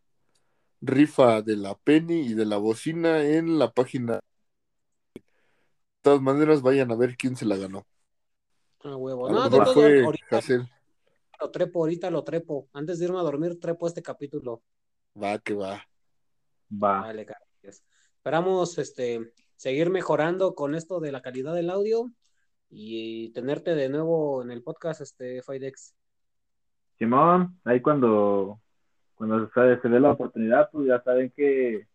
[0.81, 4.19] rifa de la Penny y de la bocina en la página.
[6.03, 7.85] De todas maneras, vayan a ver quién se la ganó.
[8.83, 9.29] Ah, huevo.
[9.29, 10.41] A No, lo de todo, fue ahorita
[11.39, 12.67] lo trepo, ahorita lo trepo.
[12.73, 14.61] Antes de irme a dormir, trepo este capítulo.
[15.15, 15.81] Va que va.
[16.69, 17.03] Va.
[17.03, 17.85] Vale, gracias.
[18.17, 22.11] Esperamos este, seguir mejorando con esto de la calidad del audio
[22.69, 25.95] y tenerte de nuevo en el podcast, este, Fidex.
[26.99, 28.59] Simón, ahí cuando,
[29.15, 31.87] cuando se, se dé la oportunidad, pues ya saben que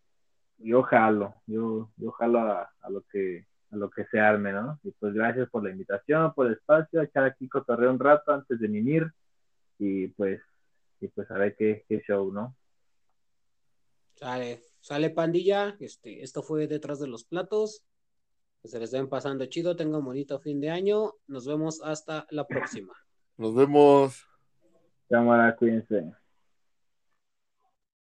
[0.56, 4.78] yo jalo, yo, yo jalo a, a lo que a lo que se arme, ¿no?
[4.82, 8.58] Y pues gracias por la invitación, por el espacio, echar aquí cotorreo un rato antes
[8.58, 9.06] de mimir
[9.78, 10.40] y pues,
[11.00, 12.56] y pues a ver qué, qué show, ¿no?
[14.16, 17.84] Sale, sale pandilla, este, esto fue detrás de los platos.
[18.62, 21.12] Que se les den pasando chido, tengan bonito fin de año.
[21.28, 22.92] Nos vemos hasta la próxima.
[23.36, 24.26] Nos vemos.
[25.08, 26.12] Cámara, cuídense.